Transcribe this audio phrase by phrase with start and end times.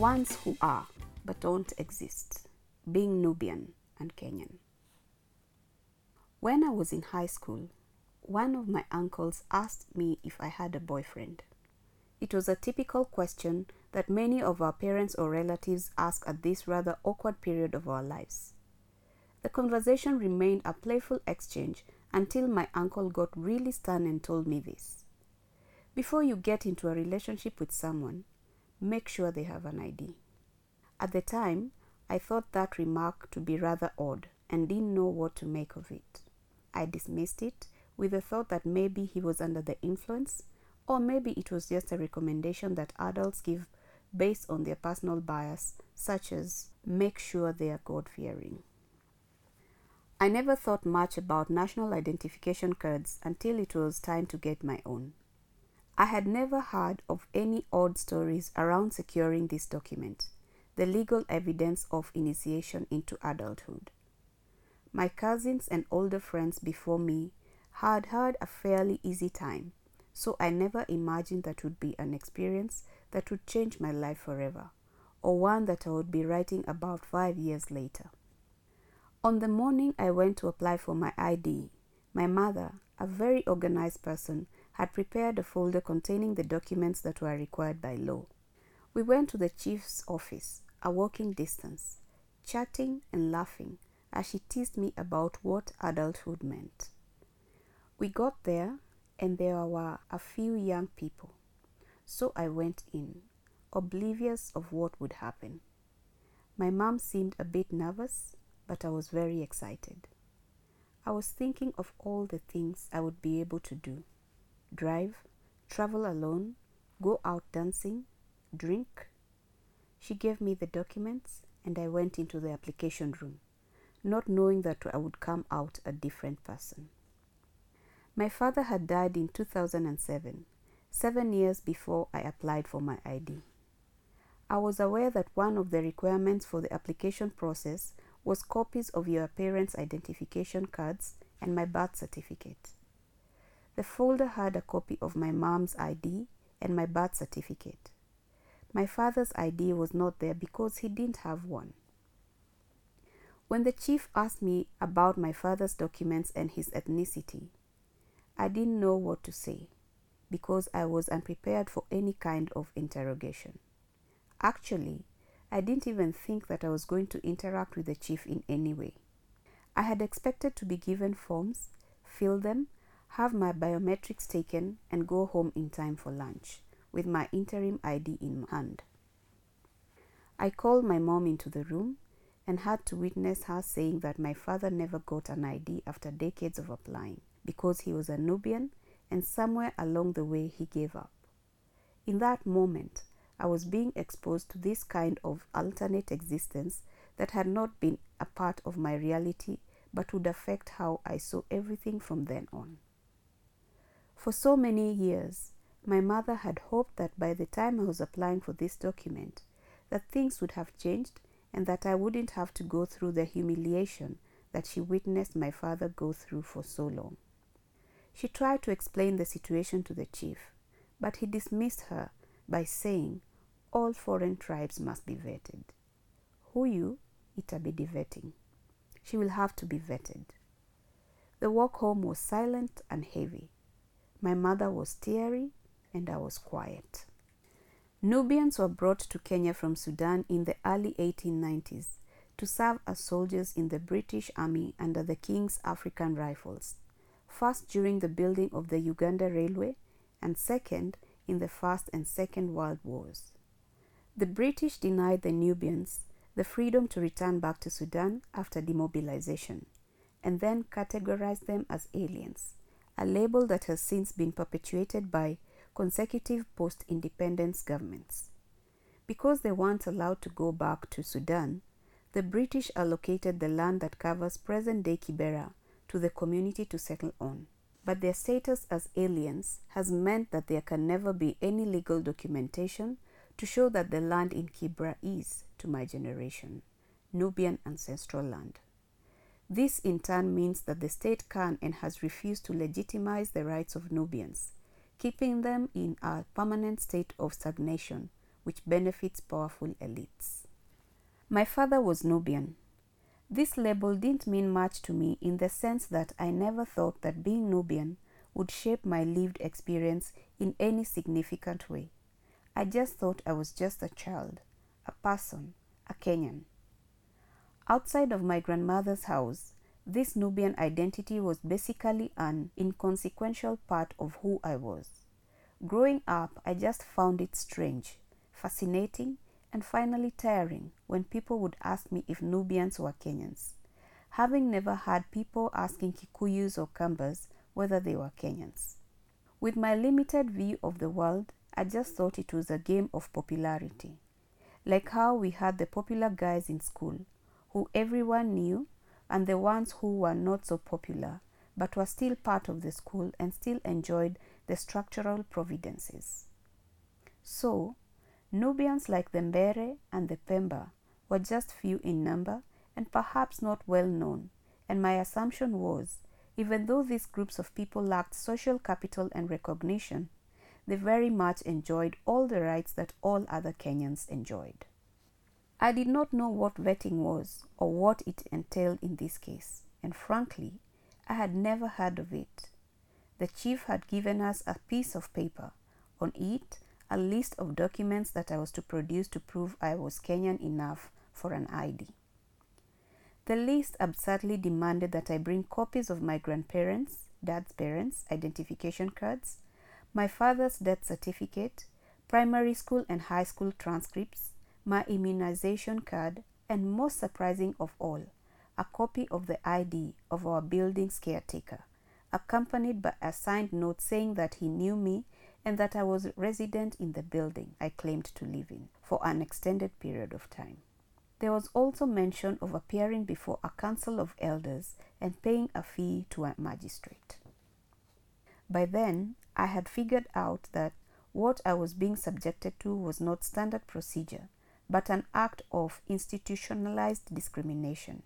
[0.00, 0.86] ones who are
[1.26, 2.48] but don't exist,
[2.90, 4.54] being Nubian and Kenyan.
[6.40, 7.68] When I was in high school,
[8.22, 11.42] one of my uncles asked me if I had a boyfriend.
[12.18, 16.66] It was a typical question that many of our parents or relatives ask at this
[16.66, 18.54] rather awkward period of our lives.
[19.42, 24.60] The conversation remained a playful exchange until my uncle got really stern and told me
[24.60, 25.04] this.
[25.94, 28.24] Before you get into a relationship with someone,
[28.80, 30.14] make sure they have an ID.
[30.98, 31.72] At the time,
[32.08, 35.90] I thought that remark to be rather odd and didn't know what to make of
[35.90, 36.22] it.
[36.74, 37.66] I dismissed it
[37.96, 40.42] with the thought that maybe he was under the influence,
[40.86, 43.66] or maybe it was just a recommendation that adults give
[44.16, 48.62] based on their personal bias, such as make sure they are God fearing.
[50.18, 54.82] I never thought much about national identification cards until it was time to get my
[54.84, 55.12] own.
[55.98, 60.28] I had never heard of any odd stories around securing this document,
[60.76, 63.90] the legal evidence of initiation into adulthood.
[64.92, 67.32] My cousins and older friends before me
[67.72, 69.72] had had a fairly easy time,
[70.12, 74.70] so I never imagined that would be an experience that would change my life forever,
[75.22, 78.10] or one that I would be writing about five years later.
[79.22, 81.70] On the morning I went to apply for my ID,
[82.14, 87.36] my mother, a very organized person, had prepared a folder containing the documents that were
[87.36, 88.26] required by law.
[88.94, 91.98] We went to the chief's office, a walking distance,
[92.44, 93.78] chatting and laughing
[94.12, 96.88] as she teased me about what adulthood meant.
[97.98, 98.78] We got there,
[99.18, 101.34] and there were a few young people,
[102.06, 103.22] so I went in,
[103.72, 105.60] oblivious of what would happen.
[106.56, 108.34] My mom seemed a bit nervous
[108.70, 110.06] but I was very excited.
[111.04, 114.04] I was thinking of all the things I would be able to do
[114.74, 115.14] drive,
[115.68, 116.54] travel alone,
[117.02, 118.04] go out dancing,
[118.56, 119.08] drink.
[119.98, 123.40] She gave me the documents and I went into the application room,
[124.02, 126.88] not knowing that I would come out a different person.
[128.16, 130.44] My father had died in 2007,
[130.90, 133.38] seven years before I applied for my ID.
[134.48, 137.92] I was aware that one of the requirements for the application process
[138.24, 142.70] was copies of your parents' identification cards and my birth certificate.
[143.80, 146.26] The folder had a copy of my mom's ID
[146.60, 147.88] and my birth certificate.
[148.74, 151.72] My father's ID was not there because he didn't have one.
[153.48, 157.46] When the chief asked me about my father's documents and his ethnicity,
[158.36, 159.68] I didn't know what to say
[160.30, 163.60] because I was unprepared for any kind of interrogation.
[164.42, 165.06] Actually,
[165.50, 168.74] I didn't even think that I was going to interact with the chief in any
[168.74, 168.92] way.
[169.74, 171.70] I had expected to be given forms,
[172.04, 172.66] fill them,
[173.14, 176.60] have my biometrics taken, and go home in time for lunch
[176.92, 178.82] with my interim ID in hand.
[180.38, 181.96] I called my mom into the room
[182.46, 186.58] and had to witness her saying that my father never got an ID after decades
[186.58, 188.70] of applying because he was a Nubian
[189.10, 191.10] and somewhere along the way he gave up.
[192.06, 193.04] In that moment,
[193.38, 196.82] I was being exposed to this kind of alternate existence
[197.16, 199.58] that had not been a part of my reality
[199.92, 202.78] but would affect how I saw everything from then on.
[204.20, 205.52] For so many years,
[205.86, 209.40] my mother had hoped that by the time I was applying for this document,
[209.88, 211.22] that things would have changed
[211.54, 214.18] and that I wouldn't have to go through the humiliation
[214.52, 217.16] that she witnessed my father go through for so long.
[218.12, 220.52] She tried to explain the situation to the chief,
[221.00, 222.10] but he dismissed her
[222.46, 223.22] by saying
[223.72, 225.64] all foreign tribes must be vetted.
[226.54, 226.98] Huyu
[227.40, 228.32] itabidi vetting.
[229.02, 230.26] She will have to be vetted.
[231.38, 233.48] The walk home was silent and heavy.
[234.22, 235.50] My mother was teary
[235.94, 237.06] and I was quiet.
[238.02, 241.98] Nubians were brought to Kenya from Sudan in the early 1890s
[242.38, 246.76] to serve as soldiers in the British Army under the King's African Rifles,
[247.28, 249.76] first during the building of the Uganda Railway
[250.22, 250.96] and second
[251.28, 253.32] in the First and Second World Wars.
[254.16, 256.00] The British denied the Nubians
[256.36, 259.66] the freedom to return back to Sudan after demobilization
[260.22, 262.54] and then categorized them as aliens,
[263.00, 265.38] a label that has since been perpetuated by
[265.74, 268.28] consecutive post independence governments.
[269.06, 271.62] Because they weren't allowed to go back to Sudan,
[272.12, 275.52] the British allocated the land that covers present day Kibera
[275.88, 277.46] to the community to settle on.
[277.84, 282.98] But their status as aliens has meant that there can never be any legal documentation
[283.38, 286.62] to show that the land in Kibra is, to my generation,
[287.12, 288.58] Nubian ancestral land.
[289.52, 293.74] This in turn means that the state can and has refused to legitimize the rights
[293.74, 294.52] of Nubians,
[294.96, 298.10] keeping them in a permanent state of stagnation
[298.44, 300.46] which benefits powerful elites.
[301.28, 302.54] My father was Nubian.
[303.28, 307.24] This label didn't mean much to me in the sense that I never thought that
[307.24, 307.96] being Nubian
[308.34, 311.90] would shape my lived experience in any significant way.
[312.54, 314.42] I just thought I was just a child,
[314.86, 315.54] a person,
[315.88, 316.42] a Kenyan.
[317.70, 319.52] Outside of my grandmother's house,
[319.86, 324.88] this Nubian identity was basically an inconsequential part of who I was.
[325.64, 327.96] Growing up, I just found it strange,
[328.32, 329.18] fascinating,
[329.52, 333.50] and finally tiring when people would ask me if Nubians were Kenyans,
[334.10, 338.78] having never had people asking Kikuyus or Kambas whether they were Kenyans.
[339.38, 343.12] With my limited view of the world, I just thought it was a game of
[343.12, 344.00] popularity.
[344.66, 347.06] Like how we had the popular guys in school,
[347.50, 348.66] who everyone knew,
[349.08, 351.20] and the ones who were not so popular,
[351.56, 356.26] but were still part of the school and still enjoyed the structural providences.
[357.22, 357.76] So,
[358.32, 360.70] Nubians like the Mbere and the Pemba
[361.08, 362.42] were just few in number
[362.76, 364.30] and perhaps not well known,
[364.68, 365.98] and my assumption was
[366.36, 370.08] even though these groups of people lacked social capital and recognition,
[370.66, 374.64] they very much enjoyed all the rights that all other Kenyans enjoyed.
[375.62, 379.94] I did not know what vetting was or what it entailed in this case, and
[379.94, 380.54] frankly,
[381.06, 382.48] I had never heard of it.
[383.18, 385.52] The chief had given us a piece of paper,
[386.00, 386.60] on it,
[386.90, 390.90] a list of documents that I was to produce to prove I was Kenyan enough
[391.12, 391.88] for an ID.
[393.26, 399.36] The list absurdly demanded that I bring copies of my grandparents, dad's parents' identification cards,
[399.92, 401.66] my father's death certificate,
[402.08, 404.29] primary school and high school transcripts,
[404.64, 408.02] my immunization card, and most surprising of all,
[408.58, 411.64] a copy of the ID of our building's caretaker,
[412.12, 415.04] accompanied by a signed note saying that he knew me
[415.44, 419.22] and that I was resident in the building I claimed to live in for an
[419.22, 420.58] extended period of time.
[421.20, 426.06] There was also mention of appearing before a council of elders and paying a fee
[426.10, 427.16] to a magistrate.
[428.48, 430.72] By then, I had figured out that
[431.12, 434.28] what I was being subjected to was not standard procedure,
[434.70, 438.02] but an act of institutionalized discrimination.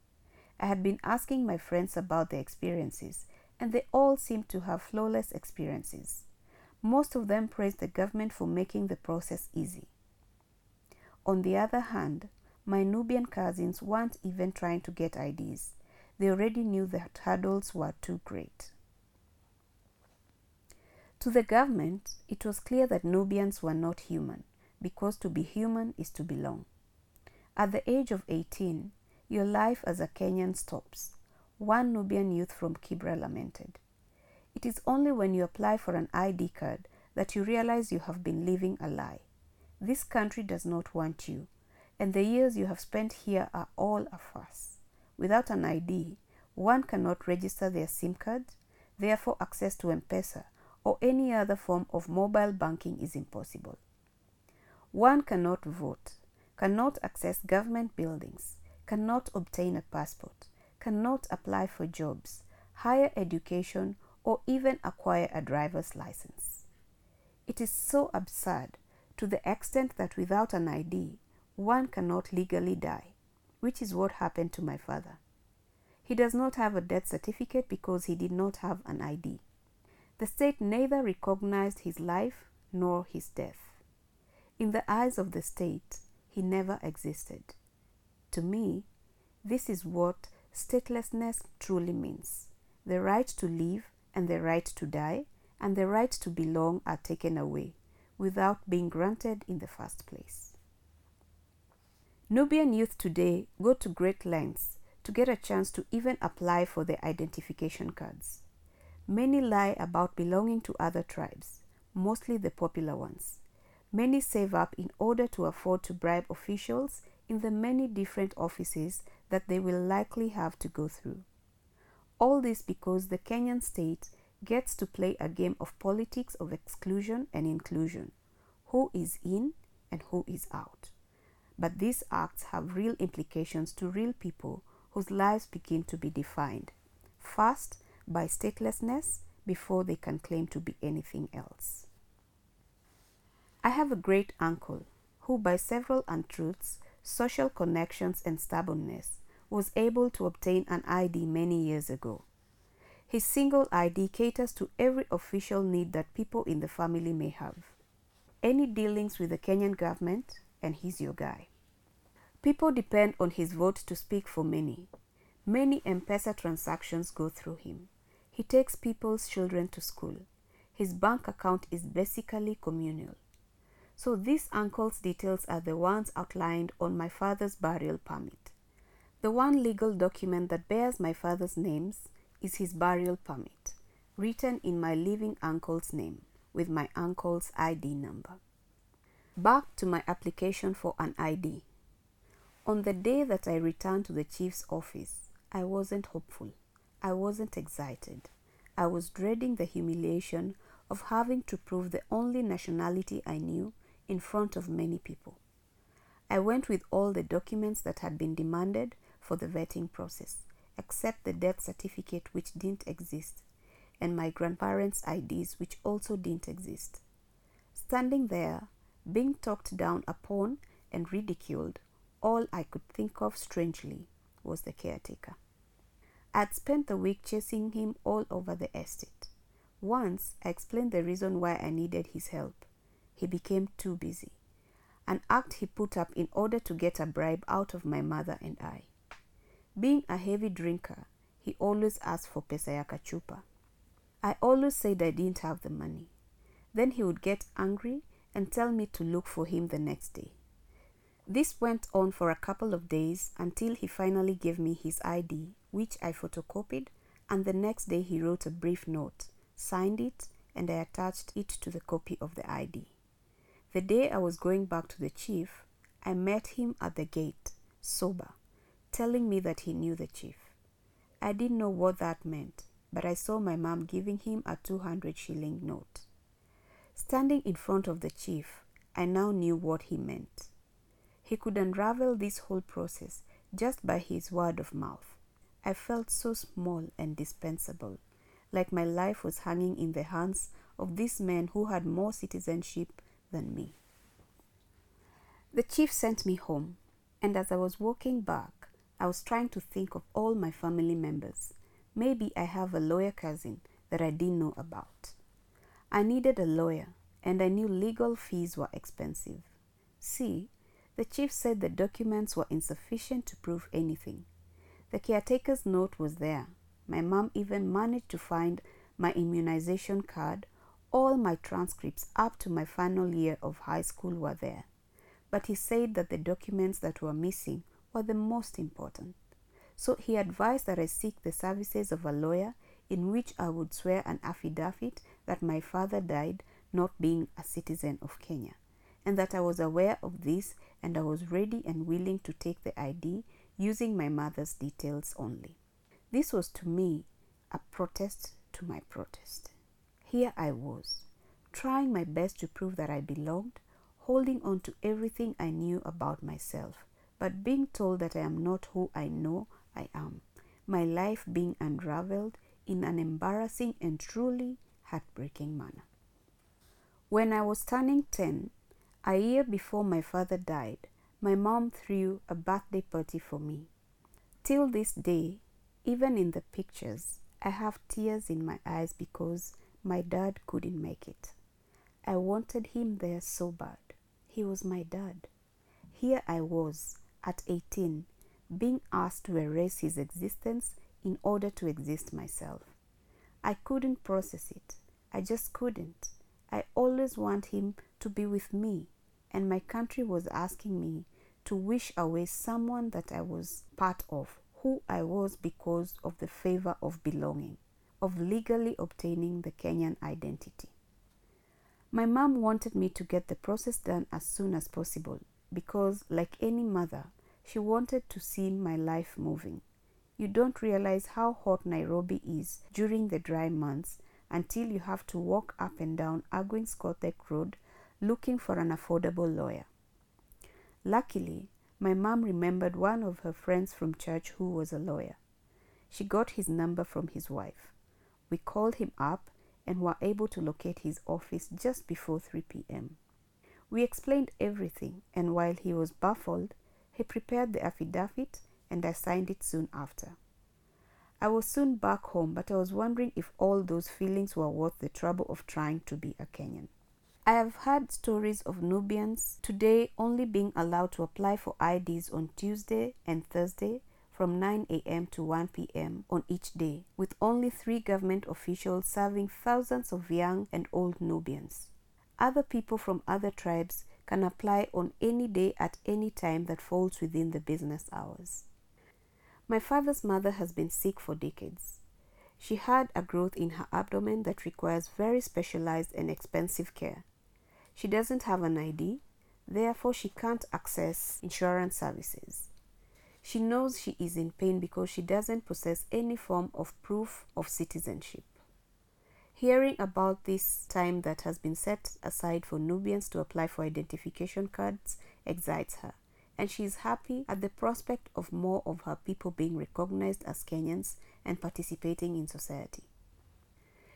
[0.58, 3.26] I had been asking my friends about their experiences,
[3.60, 6.24] and they all seemed to have flawless experiences.
[6.82, 9.88] Most of them praised the government for making the process easy.
[11.26, 12.28] On the other hand,
[12.66, 15.72] my Nubian cousins weren't even trying to get IDs.
[16.18, 18.70] They already knew that hurdles were too great.
[21.20, 24.44] To the government, it was clear that Nubians were not human,
[24.84, 26.66] because to be human is to belong.
[27.56, 28.92] At the age of 18,
[29.30, 31.12] your life as a Kenyan stops,
[31.56, 33.78] one Nubian youth from Kibra lamented.
[34.54, 38.22] It is only when you apply for an ID card that you realize you have
[38.22, 39.20] been living a lie.
[39.80, 41.46] This country does not want you,
[41.98, 44.76] and the years you have spent here are all a farce.
[45.16, 46.18] Without an ID,
[46.54, 48.44] one cannot register their SIM card,
[48.98, 50.44] therefore, access to M Pesa
[50.84, 53.78] or any other form of mobile banking is impossible.
[54.94, 56.12] One cannot vote,
[56.56, 60.46] cannot access government buildings, cannot obtain a passport,
[60.78, 66.66] cannot apply for jobs, higher education, or even acquire a driver's license.
[67.48, 68.78] It is so absurd
[69.16, 71.18] to the extent that without an ID,
[71.56, 73.14] one cannot legally die,
[73.58, 75.18] which is what happened to my father.
[76.04, 79.40] He does not have a death certificate because he did not have an ID.
[80.18, 83.73] The state neither recognized his life nor his death.
[84.56, 87.42] In the eyes of the state, he never existed.
[88.30, 88.84] To me,
[89.44, 92.46] this is what statelessness truly means.
[92.86, 95.24] The right to live and the right to die
[95.60, 97.74] and the right to belong are taken away
[98.16, 100.52] without being granted in the first place.
[102.30, 106.84] Nubian youth today go to great lengths to get a chance to even apply for
[106.84, 108.42] their identification cards.
[109.08, 111.60] Many lie about belonging to other tribes,
[111.92, 113.40] mostly the popular ones.
[113.94, 119.04] Many save up in order to afford to bribe officials in the many different offices
[119.30, 121.22] that they will likely have to go through.
[122.18, 124.08] All this because the Kenyan state
[124.44, 128.10] gets to play a game of politics of exclusion and inclusion
[128.66, 129.52] who is in
[129.92, 130.90] and who is out.
[131.56, 136.72] But these acts have real implications to real people whose lives begin to be defined,
[137.20, 137.76] first
[138.08, 141.83] by statelessness before they can claim to be anything else.
[143.64, 144.86] I have a great uncle
[145.22, 149.18] who, by several untruths, social connections, and stubbornness,
[149.50, 152.22] was able to obtain an ID many years ago.
[153.08, 157.56] His single ID caters to every official need that people in the family may have.
[158.44, 161.48] any dealings with the Kenyan government, and he's your guy.
[162.42, 164.86] People depend on his vote to speak for many.
[165.46, 167.88] Many M Pesa transactions go through him.
[168.30, 170.16] He takes people's children to school.
[170.74, 173.14] His bank account is basically communal.
[173.96, 178.50] So these uncle's details are the ones outlined on my father's burial permit.
[179.22, 182.08] The one legal document that bears my father's names
[182.42, 183.72] is his burial permit,
[184.16, 186.22] written in my living uncle's name
[186.52, 188.34] with my uncle's ID number.
[189.36, 191.62] Back to my application for an ID.
[192.66, 196.52] On the day that I returned to the chief's office, I wasn't hopeful.
[197.02, 198.28] I wasn't excited.
[198.76, 200.56] I was dreading the humiliation
[200.90, 203.72] of having to prove the only nationality I knew
[204.08, 205.38] in front of many people.
[206.30, 210.38] I went with all the documents that had been demanded for the vetting process,
[210.78, 213.42] except the death certificate, which didn't exist,
[214.00, 217.00] and my grandparents' IDs, which also didn't exist.
[217.72, 218.68] Standing there,
[219.10, 220.58] being talked down upon
[220.90, 221.78] and ridiculed,
[222.20, 224.06] all I could think of strangely
[224.42, 225.36] was the caretaker.
[226.32, 229.28] I'd spent the week chasing him all over the estate.
[229.80, 232.64] Once I explained the reason why I needed his help.
[233.14, 234.32] He became too busy,
[235.06, 238.38] an act he put up in order to get a bribe out of my mother
[238.40, 238.82] and I.
[239.78, 241.06] Being a heavy drinker,
[241.40, 243.42] he always asked for pesa ya kachupa.
[244.22, 246.08] I always said I didn't have the money.
[246.72, 248.02] Then he would get angry
[248.34, 250.32] and tell me to look for him the next day.
[251.26, 255.54] This went on for a couple of days until he finally gave me his ID,
[255.70, 256.88] which I photocopied,
[257.30, 261.48] and the next day he wrote a brief note, signed it, and I attached it
[261.48, 262.86] to the copy of the ID.
[263.74, 265.64] The day I was going back to the chief,
[266.04, 267.50] I met him at the gate,
[267.80, 268.34] sober,
[268.92, 270.36] telling me that he knew the chief.
[271.20, 272.62] I didn't know what that meant,
[272.92, 276.02] but I saw my mom giving him a 200 shilling note.
[276.94, 278.62] Standing in front of the chief,
[278.94, 280.50] I now knew what he meant.
[281.24, 285.16] He could unravel this whole process just by his word of mouth.
[285.64, 287.98] I felt so small and dispensable,
[288.52, 293.02] like my life was hanging in the hands of this man who had more citizenship
[293.34, 293.74] than me.
[295.52, 296.76] The chief sent me home,
[297.20, 298.68] and as I was walking back,
[299.00, 301.52] I was trying to think of all my family members.
[301.94, 303.60] Maybe I have a lawyer cousin
[303.90, 305.12] that I didn't know about.
[305.90, 309.42] I needed a lawyer, and I knew legal fees were expensive.
[309.98, 310.48] See,
[310.96, 314.24] the chief said the documents were insufficient to prove anything.
[314.92, 316.46] The caretaker's note was there.
[316.86, 318.62] My mom even managed to find
[318.96, 320.46] my immunization card.
[320.94, 324.66] All my transcripts up to my final year of high school were there.
[325.28, 329.16] But he said that the documents that were missing were the most important.
[329.74, 332.54] So he advised that I seek the services of a lawyer
[332.88, 337.98] in which I would swear an affidavit that my father died not being a citizen
[338.00, 338.54] of Kenya
[339.04, 342.62] and that I was aware of this and I was ready and willing to take
[342.62, 343.24] the ID
[343.56, 345.56] using my mother's details only.
[346.12, 347.02] This was to me
[347.50, 349.50] a protest to my protest.
[350.14, 351.00] Here I was,
[351.50, 353.58] trying my best to prove that I belonged,
[354.02, 356.86] holding on to everything I knew about myself,
[357.18, 360.20] but being told that I am not who I know I am,
[360.68, 365.82] my life being unraveled in an embarrassing and truly heartbreaking manner.
[367.08, 368.50] When I was turning 10,
[369.04, 370.86] a year before my father died,
[371.20, 373.62] my mom threw a birthday party for me.
[374.44, 375.40] Till this day,
[375.84, 381.06] even in the pictures, I have tears in my eyes because my dad couldn't make
[381.06, 381.32] it.
[382.06, 383.78] I wanted him there so bad.
[384.26, 385.28] He was my dad.
[385.92, 388.04] Here I was, at 18,
[388.56, 390.72] being asked to erase his existence
[391.04, 392.62] in order to exist myself.
[393.42, 394.76] I couldn't process it.
[395.12, 396.08] I just couldn't.
[396.50, 398.86] I always want him to be with me
[399.34, 401.04] and my country was asking me
[401.44, 406.28] to wish away someone that I was part of, who I was because of the
[406.28, 407.58] favor of belonging,
[408.04, 410.68] of legally obtaining the Kenyan identity.
[411.90, 415.20] My mom wanted me to get the process done as soon as possible
[415.50, 417.04] because, like any mother,
[417.46, 419.62] she wanted to see my life moving.
[420.18, 423.96] You don't realize how hot Nairobi is during the dry months
[424.30, 427.56] until you have to walk up and down Argwings Kodhek Road
[428.02, 429.64] looking for an affordable lawyer.
[430.84, 431.48] Luckily,
[431.80, 435.16] my mom remembered one of her friends from church who was a lawyer.
[435.88, 437.73] She got his number from his wife.
[438.34, 439.30] We called him up
[439.64, 442.96] and were able to locate his office just before 3 p.m.
[443.70, 446.52] We explained everything, and while he was baffled,
[446.90, 450.16] he prepared the affidavit and I signed it soon after.
[451.20, 454.80] I was soon back home, but I was wondering if all those feelings were worth
[454.80, 456.66] the trouble of trying to be a Kenyan.
[457.24, 462.30] I have heard stories of Nubians today only being allowed to apply for IDs on
[462.34, 463.82] Tuesday and Thursday
[464.14, 465.06] from 9 a.m.
[465.08, 466.04] to 1 p.m.
[466.08, 471.66] on each day, with only three government officials serving thousands of young and old Nubians.
[472.16, 477.00] Other people from other tribes can apply on any day at any time that falls
[477.00, 478.44] within the business hours.
[479.48, 481.80] My father's mother has been sick for decades.
[482.38, 487.02] She had a growth in her abdomen that requires very specialized and expensive care.
[487.74, 489.00] She doesn't have an ID,
[489.48, 492.50] therefore, she can't access insurance services.
[493.26, 497.48] She knows she is in pain because she doesn't possess any form of proof of
[497.48, 498.22] citizenship.
[499.32, 504.48] Hearing about this time that has been set aside for Nubians to apply for identification
[504.48, 505.94] cards excites her,
[506.36, 510.44] and she is happy at the prospect of more of her people being recognized as
[510.44, 512.82] Kenyans and participating in society.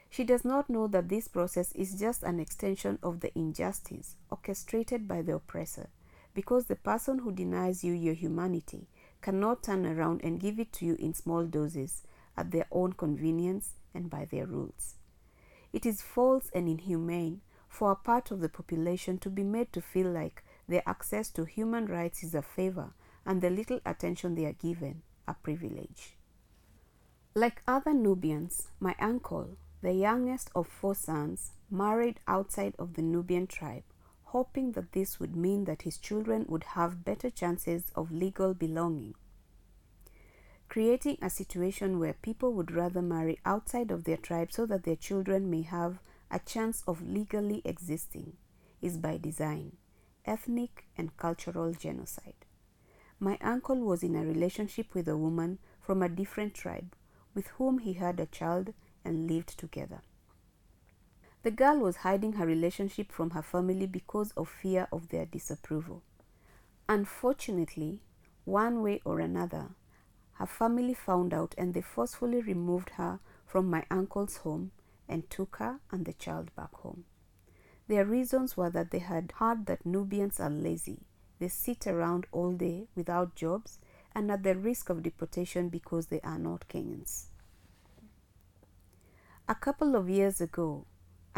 [0.09, 5.07] She does not know that this process is just an extension of the injustice orchestrated
[5.07, 5.91] by the oppressor,
[6.33, 8.87] because the person who denies you your humanity
[9.21, 12.03] cannot turn around and give it to you in small doses
[12.37, 14.95] at their own convenience and by their rules.
[15.73, 19.83] It is false and inhumane for a part of the population to be made to
[19.83, 22.95] feel like their access to human rights is a favor
[23.27, 26.17] and the little attention they are given a privilege.
[27.35, 33.47] Like other Nubians, my uncle, the youngest of four sons, married outside of the Nubian
[33.47, 33.85] tribe,
[34.33, 39.15] hoping that this would mean that his children would have better chances of legal belonging.
[40.69, 44.97] Creating a situation where people would rather marry outside of their tribe so that their
[44.97, 45.99] children may have
[46.31, 48.37] a chance of legally existing
[48.83, 49.77] is by design,
[50.27, 52.45] ethnic and cultural genocide.
[53.19, 56.95] My uncle was in a relationship with a woman from a different tribe
[57.35, 58.75] with whom he had a child
[59.07, 60.03] and lived together.
[61.43, 66.03] The girl was hiding her relationship from her family because of fear of their disapproval.
[66.89, 68.01] Unfortunately,
[68.45, 69.69] one way or another,
[70.35, 74.73] her family found out and they forcefully removed her from my uncle's home
[75.09, 77.05] and took her and the child back home.
[77.89, 80.99] Their reasons were that they had heard that Nubians are lazy.
[81.39, 83.79] They sit around all day without jobs
[84.15, 87.27] and at the risk of deportation because they are not Kenyans.
[89.49, 90.85] A couple of years ago,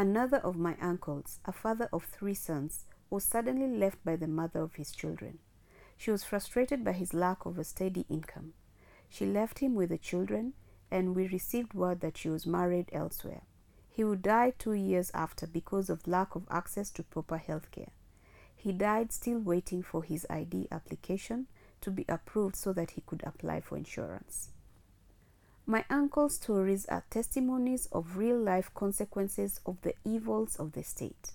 [0.01, 4.63] another of my uncles, a father of three sons, was suddenly left by the mother
[4.63, 5.39] of his children.
[5.99, 8.55] She was frustrated by his lack of a steady income.
[9.11, 10.55] She left him with the children,
[10.91, 13.43] and we received word that she was married elsewhere.
[13.91, 17.93] He would die two years after because of lack of access to proper health care.
[18.57, 21.47] He died still waiting for his ID application
[21.83, 24.49] to be approved so that he could apply for insurance.
[25.71, 31.31] My uncle's stories are testimonies of real life consequences of the evils of the state.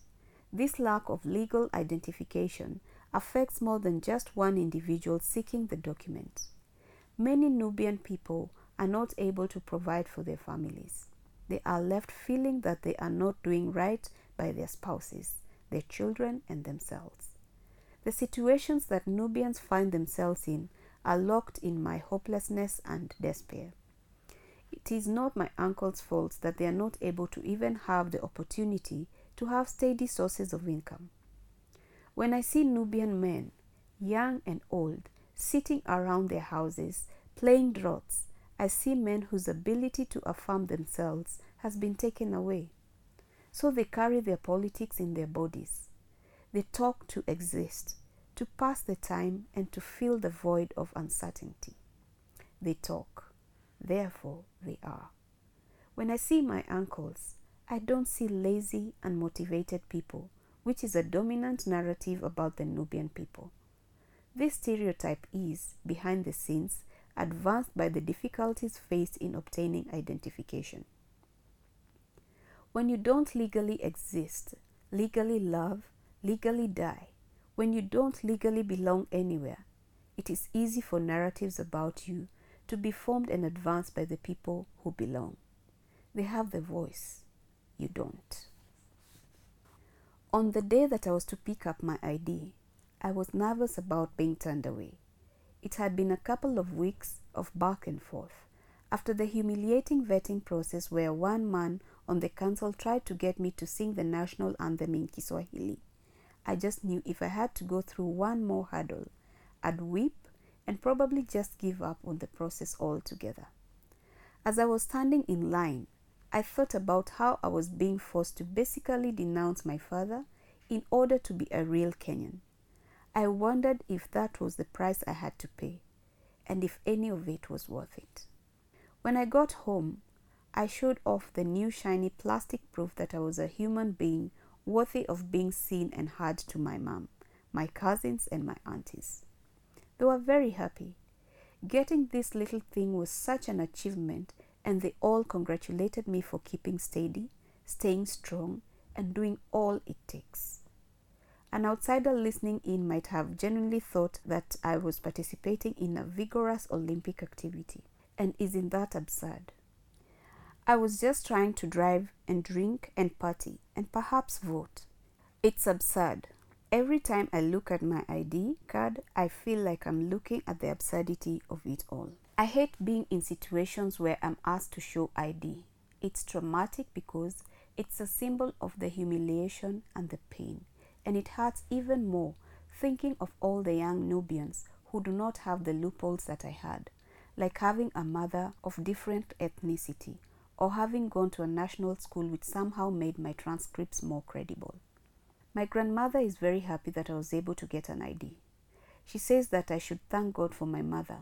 [0.52, 2.82] This lack of legal identification
[3.14, 6.48] affects more than just one individual seeking the document.
[7.18, 11.06] Many Nubian people are not able to provide for their families.
[11.48, 15.36] They are left feeling that they are not doing right by their spouses,
[15.70, 17.30] their children, and themselves.
[18.04, 20.68] The situations that Nubians find themselves in
[21.06, 23.72] are locked in my hopelessness and despair.
[24.86, 28.22] It is not my uncle's fault that they are not able to even have the
[28.22, 31.10] opportunity to have steady sources of income.
[32.14, 33.52] When I see Nubian men,
[34.00, 38.26] young and old, sitting around their houses playing draughts,
[38.60, 42.70] I see men whose ability to affirm themselves has been taken away.
[43.52, 45.90] So they carry their politics in their bodies.
[46.54, 47.96] They talk to exist,
[48.36, 51.74] to pass the time, and to fill the void of uncertainty.
[52.62, 53.25] They talk
[53.86, 55.10] therefore they are.
[55.96, 57.36] When I see my uncles,
[57.70, 60.30] I don't see lazy, unmotivated people,
[60.64, 63.52] which is a dominant narrative about the Nubian people.
[64.36, 66.84] This stereotype is, behind the scenes,
[67.16, 70.86] advanced by the difficulties faced in obtaining identification.
[72.74, 74.56] When you don't legally exist,
[74.92, 75.84] legally love,
[76.24, 77.08] legally die,
[77.56, 79.66] when you don't legally belong anywhere,
[80.18, 82.28] it is easy for narratives about you
[82.68, 85.38] to be formed and advanced by the people who belong.
[86.14, 87.24] They have the voice,
[87.78, 88.48] you don't.
[90.34, 92.52] On the day that I was to pick up my ID,
[93.02, 94.96] I was nervous about being turned away.
[95.62, 98.46] It had been a couple of weeks of back and forth.
[98.92, 103.52] After the humiliating vetting process, where one man on the council tried to get me
[103.52, 105.80] to sing the national anthem in Kiswahili,
[106.46, 109.08] I just knew if I had to go through one more hurdle,
[109.64, 110.25] I'd weep
[110.68, 113.48] and probably just give up on the process altogether.
[114.46, 115.88] As I was standing in line,
[116.32, 120.26] I thought about how I was being forced to basically denounce my father,
[120.70, 122.40] in order to be a real Kenyan.
[123.14, 125.82] I wondered if that was the price I had to pay
[126.48, 128.28] and if any of it was worth it.
[129.02, 130.02] When I got home,
[130.54, 134.32] I showed off the new shiny plastic proof that I was a human being
[134.66, 137.10] worthy of being seen and heard to my mom,
[137.52, 139.25] my cousins, and my aunties.
[139.98, 140.96] They were very happy.
[141.68, 146.80] Getting this little thing was such an achievement, and they all congratulated me for keeping
[146.80, 147.30] steady,
[147.66, 148.62] staying strong,
[148.96, 150.60] and doing all it takes.
[151.52, 156.68] An outsider listening in might have genuinely thought that I was participating in a vigorous
[156.70, 157.84] Olympic activity.
[158.18, 159.54] And isn't that absurd?
[160.68, 164.82] I was just trying to drive and drink and party and perhaps vote.
[165.44, 166.28] It's absurd.
[166.72, 170.72] Every time I look at my ID card, I feel like I'm looking at the
[170.72, 172.10] absurdity of it all.
[172.38, 175.64] I hate being in situations where I'm asked to show ID.
[176.02, 177.44] It's traumatic because
[177.78, 180.66] it's a symbol of the humiliation and the pain,
[181.06, 182.34] and it hurts even more
[182.82, 186.90] thinking of all the young Nubians who do not have the loopholes that I had,
[187.38, 190.16] like having a mother of different ethnicity
[190.58, 194.76] or having gone to a national school which somehow made my transcripts more credible.
[195.56, 198.34] My grandmother is very happy that I was able to get an ID.
[199.06, 201.20] She says that I should thank God for my mother,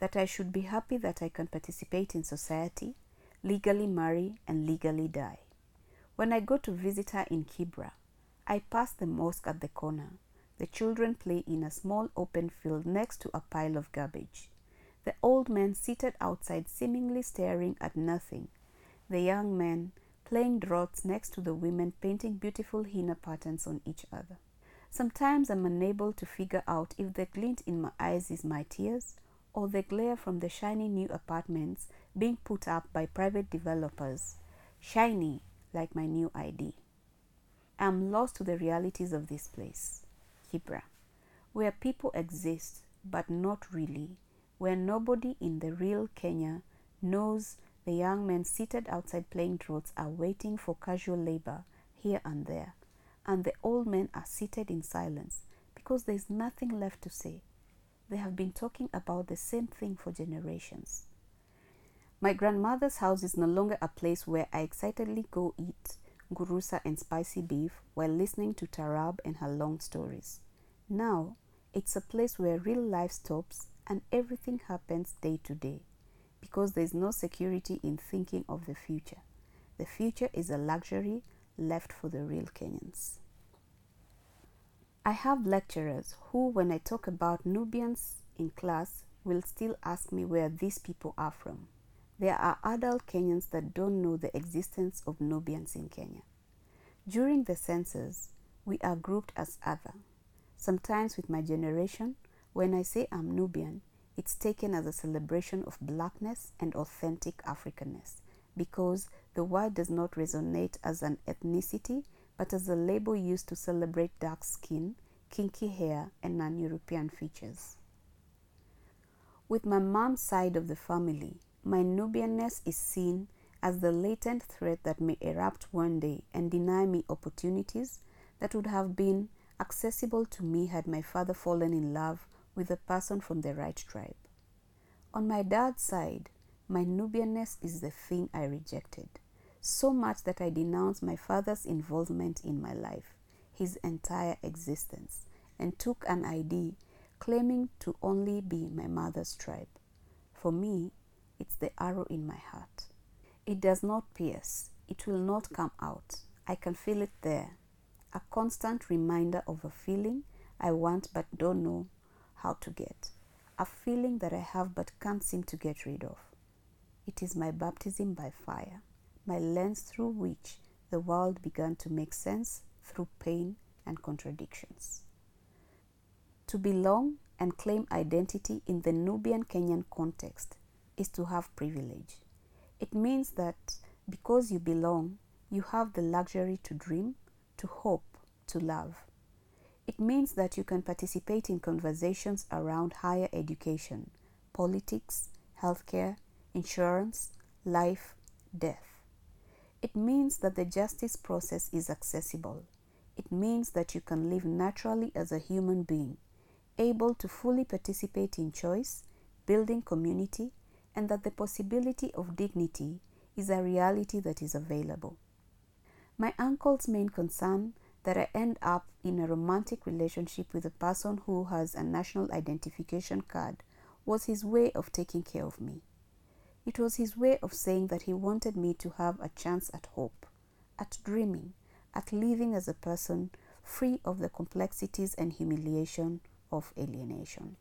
[0.00, 2.96] that I should be happy that I can participate in society,
[3.44, 5.38] legally marry, and legally die.
[6.16, 7.92] When I go to visit her in Kibra,
[8.48, 10.10] I pass the mosque at the corner.
[10.58, 14.50] The children play in a small open field next to a pile of garbage.
[15.04, 18.48] The old men seated outside seemingly staring at nothing.
[19.08, 19.92] The young men
[20.28, 24.36] playing draughts next to the women painting beautiful henna patterns on each other.
[24.90, 29.16] Sometimes I'm unable to figure out if the glint in my eyes is my tears
[29.54, 34.36] or the glare from the shiny new apartments being put up by private developers.
[34.78, 35.40] Shiny
[35.72, 36.74] like my new ID.
[37.78, 40.02] I'm lost to the realities of this place,
[40.52, 40.82] Kibra,
[41.54, 44.18] where people exist but not really,
[44.58, 46.60] where nobody in the real Kenya
[47.00, 47.56] knows
[47.88, 51.64] the young men seated outside playing draughts are waiting for casual labor
[51.96, 52.74] here and there,
[53.24, 55.40] and the old men are seated in silence
[55.74, 57.40] because there is nothing left to say.
[58.10, 61.06] They have been talking about the same thing for generations.
[62.20, 65.96] My grandmother's house is no longer a place where I excitedly go eat
[66.30, 70.40] gurusa and spicy beef while listening to Tarab and her long stories.
[70.90, 71.36] Now,
[71.72, 75.80] it's a place where real life stops and everything happens day to day
[76.40, 79.22] because there is no security in thinking of the future.
[79.78, 81.22] The future is a luxury
[81.56, 83.18] left for the real Kenyans.
[85.04, 90.24] I have lecturers who, when I talk about Nubians in class, will still ask me
[90.24, 91.68] where these people are from.
[92.18, 96.22] There are adult Kenyans that don't know the existence of Nubians in Kenya.
[97.08, 98.30] During the census,
[98.64, 99.94] we are grouped as other.
[100.56, 102.16] Sometimes with my generation,
[102.52, 103.82] when I say I'm Nubian,
[104.18, 108.16] it's taken as a celebration of blackness and authentic Africanness
[108.56, 112.02] because the word does not resonate as an ethnicity
[112.36, 114.96] but as a label used to celebrate dark skin,
[115.30, 117.76] kinky hair, and non European features.
[119.48, 123.28] With my mom's side of the family, my Nubianness is seen
[123.62, 128.00] as the latent threat that may erupt one day and deny me opportunities
[128.40, 129.28] that would have been
[129.60, 132.27] accessible to me had my father fallen in love
[132.58, 134.16] with a person from the right tribe.
[135.14, 136.28] On my dad's side,
[136.68, 139.08] my Nubianness is the thing I rejected,
[139.60, 143.14] so much that I denounced my father's involvement in my life,
[143.54, 145.24] his entire existence,
[145.56, 146.74] and took an ID
[147.20, 149.68] claiming to only be my mother's tribe.
[150.34, 150.90] For me,
[151.38, 152.86] it's the arrow in my heart.
[153.46, 156.16] It does not pierce, it will not come out.
[156.48, 157.56] I can feel it there.
[158.12, 160.24] A constant reminder of a feeling
[160.60, 161.86] I want but don't know
[162.42, 163.10] how to get.
[163.58, 166.18] A feeling that I have but can't seem to get rid of.
[167.06, 168.82] It is my baptism by fire,
[169.26, 170.58] my lens through which
[170.90, 175.02] the world began to make sense through pain and contradictions.
[176.48, 180.56] To belong and claim identity in the Nubian Kenyan context
[180.96, 182.16] is to have privilege.
[182.80, 183.56] It means that
[184.08, 185.18] because you belong,
[185.50, 187.16] you have the luxury to dream,
[187.56, 188.94] to hope, to love.
[189.88, 194.10] It means that you can participate in conversations around higher education,
[194.52, 195.30] politics,
[195.62, 196.16] healthcare,
[196.52, 197.30] insurance,
[197.64, 198.14] life,
[198.56, 199.00] death.
[199.80, 202.64] It means that the justice process is accessible.
[203.16, 206.18] It means that you can live naturally as a human being,
[206.76, 209.04] able to fully participate in choice,
[209.46, 210.52] building community,
[210.94, 213.00] and that the possibility of dignity
[213.36, 215.16] is a reality that is available.
[216.18, 217.72] My uncle's main concern
[218.04, 222.32] that I end up in a romantic relationship with a person who has a national
[222.32, 223.56] identification card
[224.04, 225.82] was his way of taking care of me.
[226.64, 229.88] It was his way of saying that he wanted me to have a chance at
[229.94, 230.26] hope,
[230.78, 231.54] at dreaming,
[231.94, 233.30] at living as a person
[233.62, 237.56] free of the complexities and humiliation of alienation.